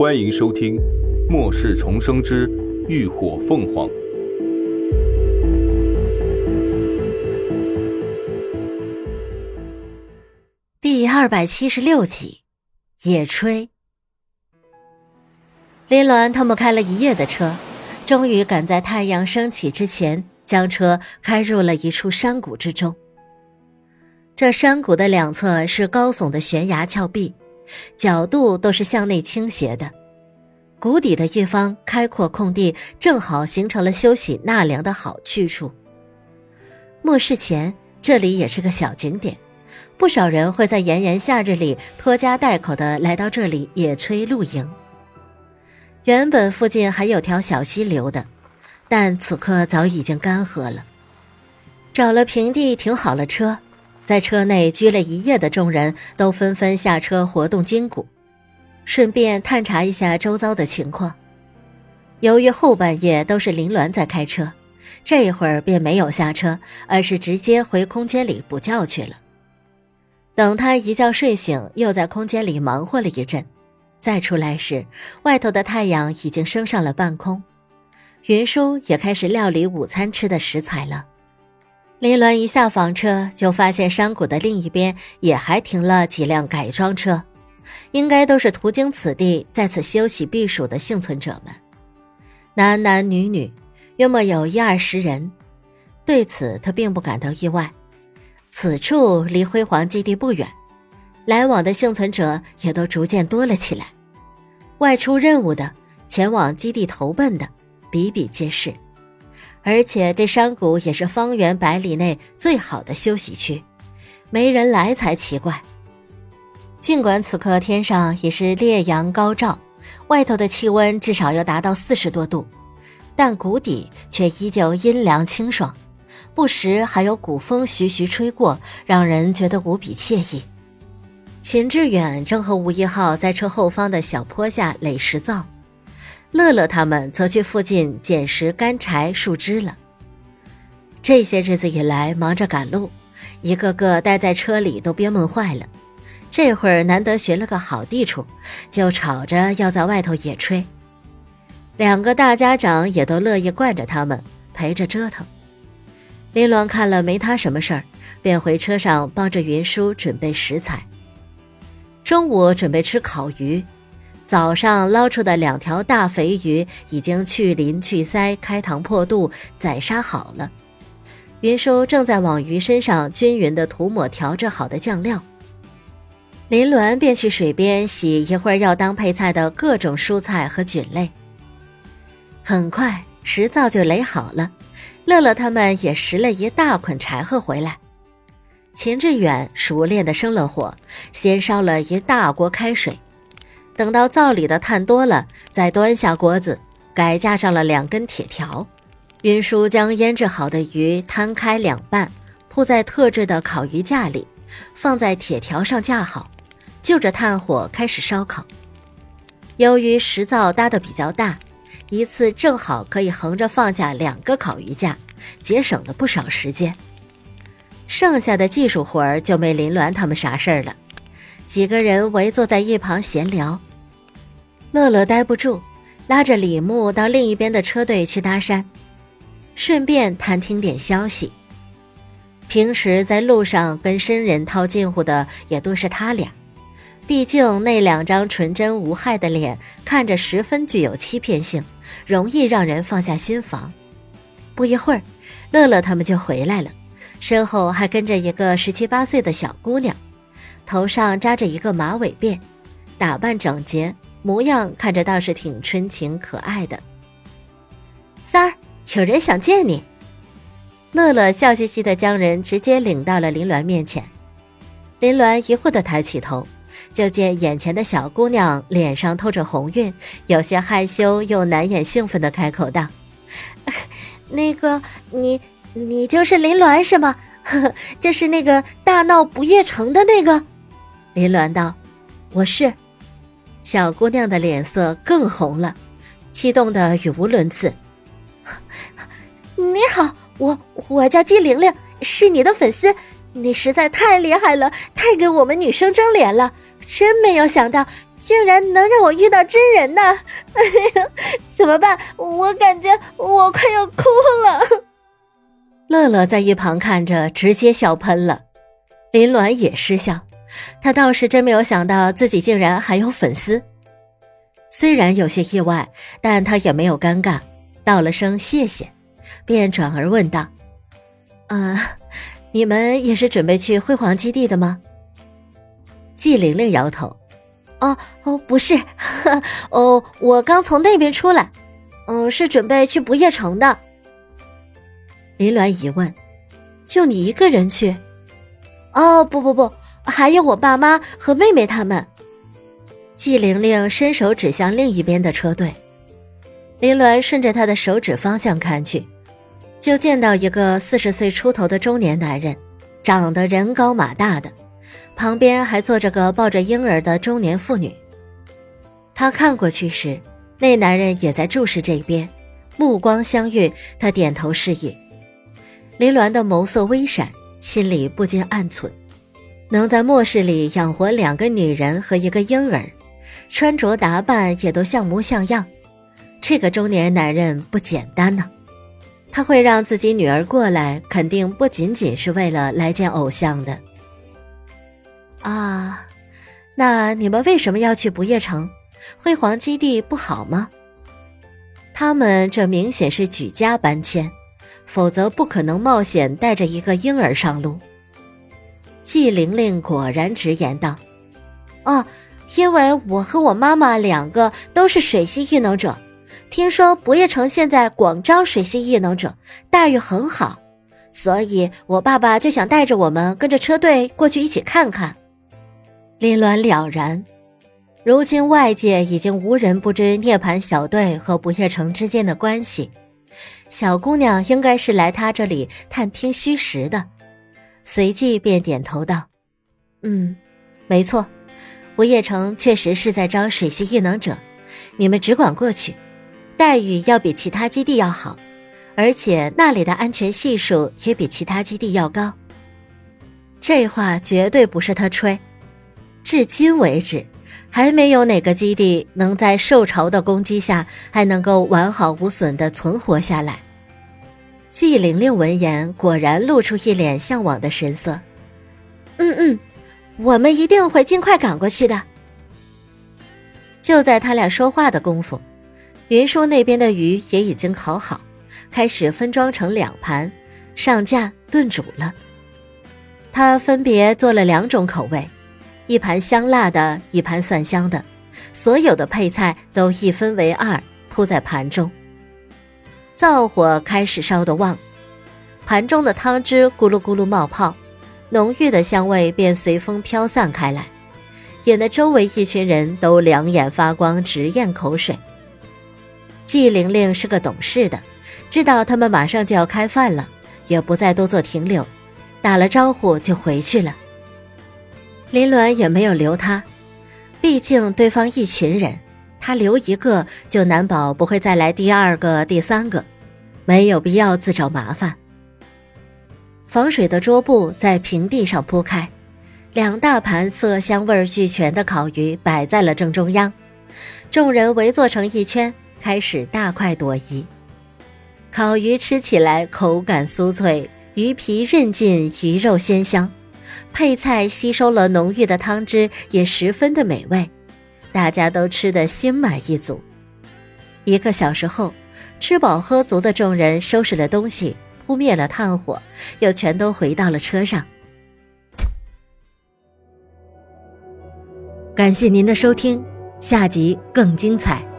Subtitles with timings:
[0.00, 0.76] 欢迎收听
[1.28, 2.48] 《末世重生之
[2.88, 3.86] 浴火凤凰》
[10.80, 12.40] 第二百七十六集
[13.10, 13.44] 《野炊》。
[15.88, 17.54] 林鸾他们开了一夜的车，
[18.06, 22.96] 终于赶在太阳升起之前，将车开入了一处山谷之中。
[24.34, 27.34] 这山谷的两侧是高耸的悬崖峭壁。
[27.96, 29.90] 角度都是向内倾斜的，
[30.78, 35.72] 谷底的一方开阔空地正好形成了休息纳凉的好去处。
[37.02, 39.36] 末世前，这里也是个小景点，
[39.96, 44.70] 不少人会在炎炎夏日里拖家带口的来到这里野炊露营。
[46.04, 48.26] 原本附近还有条小溪流的，
[48.88, 50.84] 但此刻早已经干涸了。
[51.92, 53.58] 找了平地停好了车。
[54.10, 58.04] 在车内居了一夜的众人都纷纷下车活动筋骨，
[58.84, 61.14] 顺便探查一下周遭的情况。
[62.18, 64.50] 由于后半夜都是林鸾在开车，
[65.04, 69.14] 这一会儿便没有下车，而是直接回空间里补觉去了。
[70.34, 73.46] 等他一觉睡醒，又在空间里忙活了一阵，
[74.00, 74.84] 再出来时，
[75.22, 77.40] 外头的太阳已经升上了半空，
[78.26, 81.06] 云舒也开始料理午餐吃的食材了。
[82.00, 87.22] 林鸾一下房车，就发现山谷的另一边也还停了几辆改装车，
[87.92, 91.54] 应该都是途经此地在此休息避暑的幸存者们，
[92.54, 93.52] 男男女女，
[93.96, 95.30] 约莫有一二十人。
[96.06, 97.70] 对此他并不感到意外，
[98.50, 100.48] 此处离辉煌基地不远，
[101.26, 103.88] 来往的幸存者也都逐渐多了起来，
[104.78, 105.70] 外出任务的、
[106.08, 107.46] 前往基地投奔的，
[107.90, 108.72] 比比皆是。
[109.62, 113.62] 而且这山谷也是方圆百里内最好的休息区，
[114.30, 115.62] 没人来才奇怪。
[116.78, 119.58] 尽管此刻天上已是烈阳高照，
[120.08, 122.46] 外头的气温至少要达到四十多度，
[123.14, 125.74] 但谷底却依旧阴凉清爽，
[126.34, 130.42] 不时还有古风徐徐吹过，让人觉得无比惬意。
[131.42, 135.44] 秦志远正和吴一浩在车后方的小坡下垒石灶。
[136.32, 139.76] 乐乐他们则去附近捡拾干柴、树枝了。
[141.02, 142.90] 这些日子以来忙着赶路，
[143.42, 145.66] 一个个待在车里都憋闷坏了。
[146.30, 148.24] 这会儿难得寻了个好地处，
[148.70, 150.62] 就吵着要在外头野炊。
[151.76, 154.22] 两个大家长也都乐意惯着他们，
[154.54, 155.26] 陪着折腾。
[156.32, 157.82] 林鸾看了没他什么事儿，
[158.22, 160.86] 便回车上帮着云舒准备食材。
[162.04, 163.64] 中午准备吃烤鱼。
[164.30, 170.48] 早上捞出的两条大肥鱼已经去鳞去鳃、开膛破肚，宰杀好了。
[171.40, 175.20] 云舒正在往鱼身上均匀地涂抹调制好的酱料。
[176.48, 181.10] 林鸾便去水边洗一会儿要当配菜的各种蔬菜和菌类。
[182.44, 184.48] 很快石灶就垒好了，
[185.06, 187.78] 乐乐他们也拾了一大捆柴禾回来。
[188.74, 190.72] 秦志远熟练地生了火，
[191.10, 192.96] 先烧了一大锅开水。
[193.80, 196.60] 等到灶里的炭多了，再端下锅子，
[196.92, 198.66] 改架上了两根铁条。
[199.22, 202.12] 云舒将腌制好的鱼摊开两半，
[202.50, 204.26] 铺在特制的烤鱼架里，
[204.74, 206.30] 放在铁条上架好，
[206.82, 208.44] 就着炭火开始烧烤。
[209.56, 211.38] 由于石灶搭的比较大，
[211.88, 214.94] 一次正好可以横着放下两个烤鱼架，
[215.40, 216.76] 节省了不少时间。
[217.86, 220.76] 剩下的技术活儿就没林鸾他们啥事儿了，
[221.46, 223.58] 几个人围坐在一旁闲聊。
[224.72, 225.60] 乐乐待不住，
[226.06, 228.62] 拉着李牧到另一边的车队去搭讪，
[229.54, 231.32] 顺便探听点消息。
[232.48, 236.32] 平时在路上跟生人套近乎的也都是他俩，
[237.06, 241.64] 毕竟那两张纯真无害的脸看着十分具有欺骗性，
[242.06, 243.72] 容易让人放下心防。
[244.54, 245.02] 不一会儿，
[245.50, 246.70] 乐乐他们就回来了，
[247.18, 249.94] 身后还跟着一个十七八岁的小姑娘，
[250.64, 252.38] 头上扎着一个马尾辫，
[252.98, 253.94] 打扮整洁。
[254.22, 256.78] 模样看着倒是挺纯情可爱的。
[258.24, 258.54] 三儿，
[258.94, 259.82] 有人想见你。
[260.92, 264.04] 乐乐笑嘻嘻的将人直接领到了林鸾面前。
[264.98, 266.46] 林鸾疑惑的抬起头，
[266.92, 269.94] 就见眼前的小姑娘脸上透着红晕，
[270.26, 272.86] 有些害羞又难掩兴奋的开口道
[274.28, 275.40] ：“那个，你
[275.74, 277.16] 你就是林鸾是吗？
[277.98, 280.44] 就是那个大闹不夜城的那个。”
[281.14, 281.74] 林鸾道
[282.34, 282.72] ：“我是。”
[283.62, 285.74] 小姑娘的脸色更红了，
[286.32, 287.72] 激动的语无伦次。
[289.56, 290.58] 你好，我
[290.88, 292.94] 我叫季玲玲，是你的粉丝。
[293.32, 296.52] 你实在太厉害了，太给我们女生争脸了。
[296.84, 297.86] 真没有想到，
[298.18, 300.18] 竟然能让我遇到真人呐！
[300.54, 300.64] 哎
[300.96, 301.06] 呀，
[301.54, 301.96] 怎么办？
[302.16, 304.02] 我感觉我快要哭
[304.44, 304.60] 了。
[305.86, 308.40] 乐乐在一旁看着，直接笑喷了。
[309.12, 310.20] 林鸾也失笑，
[310.82, 313.62] 他倒是真没有想到自己竟然还有粉丝。
[314.70, 315.88] 虽然有些意外，
[316.20, 317.40] 但他也没有尴尬，
[317.84, 318.90] 道了声谢谢，
[319.44, 320.46] 便转而问道
[321.48, 321.98] ：“啊，
[322.52, 324.78] 你们也是准备去辉煌基地的吗？”
[326.14, 327.16] 季玲玲摇头
[327.80, 328.80] ：“哦哦，不是，
[329.70, 331.50] 哦，我刚从那边出来，
[332.06, 333.78] 嗯，是准备去不夜城的。”
[335.36, 336.14] 林鸾疑问
[336.86, 337.96] ：“就你一个人去
[338.94, 339.72] ？”“哦，不不不，
[340.10, 342.04] 还有我爸妈和妹妹他们。”
[343.14, 345.74] 季玲玲伸手指向另一边的车队，
[346.80, 349.06] 林鸾顺着他的手指方向看去，
[349.78, 352.56] 就见到一个四十岁出头的中年男人，
[353.02, 354.50] 长得人高马大的，
[355.14, 357.94] 旁边还坐着个抱着婴儿的中年妇女。
[359.14, 360.18] 他看过去时，
[360.58, 362.26] 那男人也在注视这边，
[362.78, 364.96] 目光相遇，他点头示意。
[365.98, 367.28] 林鸾的眸色微闪，
[367.60, 368.90] 心里不禁暗忖：
[369.70, 372.84] 能在末世里养活两个女人和一个婴儿。
[373.48, 375.64] 穿着打扮也都像模像样，
[376.40, 378.48] 这个中年男人不简单呢。
[379.32, 383.78] 他会让自己女儿过来，肯定不仅仅是为了来见偶像的。
[385.42, 386.06] 啊，
[386.76, 388.68] 那你们为什么要去不夜城？
[389.18, 390.68] 辉煌基地不好吗？
[391.92, 394.30] 他们这明显是举家搬迁，
[394.86, 397.78] 否则不可能冒险带着一个婴儿上路。
[399.10, 400.94] 季玲玲果然直言道
[401.82, 402.04] ：“哦。”
[402.56, 405.96] 因为我和我妈妈两个都是水系异能者，
[406.50, 409.32] 听说不夜城现在广招水系异能者，
[409.70, 410.58] 待遇很好，
[411.12, 415.14] 所以我爸爸就想带着我们跟着车队过去一起看看。
[416.18, 417.24] 林鸾了然，
[418.02, 422.90] 如今外界已经无人不知涅槃小队和不夜城之间的关系，
[423.68, 427.04] 小姑娘应该是来他这里探听虚实的，
[427.84, 429.24] 随即便点头道
[430.02, 430.36] ：“嗯，
[430.86, 431.26] 没错。”
[431.96, 434.38] 不夜城确实是在招水系异能者，
[434.96, 435.94] 你们只管过去，
[436.56, 438.36] 待遇要比其他基地要好，
[438.94, 442.32] 而且那里的安全系数也比其他基地要高。
[443.60, 445.38] 这话绝对不是他吹，
[446.22, 447.26] 至今为止，
[447.68, 453.58] 还没有哪个基地能在受潮的攻击下还能够完好无损的存活下来。
[454.70, 458.20] 季玲玲闻言，果然露出一脸向往的神色。
[459.16, 459.58] 嗯嗯。
[460.16, 462.02] 我们一定会尽快赶过去的。
[463.80, 465.40] 就在他俩说话的功夫，
[466.08, 468.20] 云舒那边的鱼也已经烤好，
[468.70, 470.30] 开始分装成两盘，
[470.74, 472.12] 上架炖煮了。
[473.32, 475.26] 他分别做了两种口味，
[475.86, 478.04] 一盘香辣的，一盘蒜香的，
[478.52, 481.90] 所有的配菜都一分为二铺在盘中。
[483.20, 484.78] 灶火开始烧得旺，
[485.66, 487.74] 盘中的汤汁咕噜咕噜冒泡。
[488.30, 490.86] 浓郁的香味便随风飘散开来，
[491.64, 495.18] 引得周围一群人都两眼发光，直咽口水。
[496.46, 498.00] 季玲玲是个懂事的，
[498.48, 500.26] 知道他们马上就要开饭了，
[500.66, 501.86] 也不再多做停留，
[502.40, 503.94] 打了招呼就回去了。
[505.30, 506.62] 林鸾也没有留他，
[507.38, 508.98] 毕竟对方一群人，
[509.38, 513.04] 他留一个就难保不会再来第二个、第三个，
[513.70, 515.14] 没有必要自找麻烦。
[516.66, 519.08] 防水的桌布在平地上铺开，
[519.74, 523.52] 两大盘色香味俱全的烤鱼摆在了正中央，
[524.28, 527.46] 众人围坐成一圈，开始大快朵颐。
[528.50, 533.30] 烤鱼吃起来口感酥脆，鱼皮韧劲，鱼肉鲜香，
[533.92, 537.48] 配菜吸收了浓郁的汤汁，也十分的美味，
[538.10, 540.00] 大家都吃得心满意足。
[541.04, 541.94] 一个小时后，
[542.40, 544.76] 吃饱喝足的众人收拾了东西。
[545.06, 546.00] 扑灭了炭火，
[546.38, 547.84] 又全都回到了车上。
[551.96, 553.04] 感谢您的收听，
[553.40, 554.89] 下集更精彩。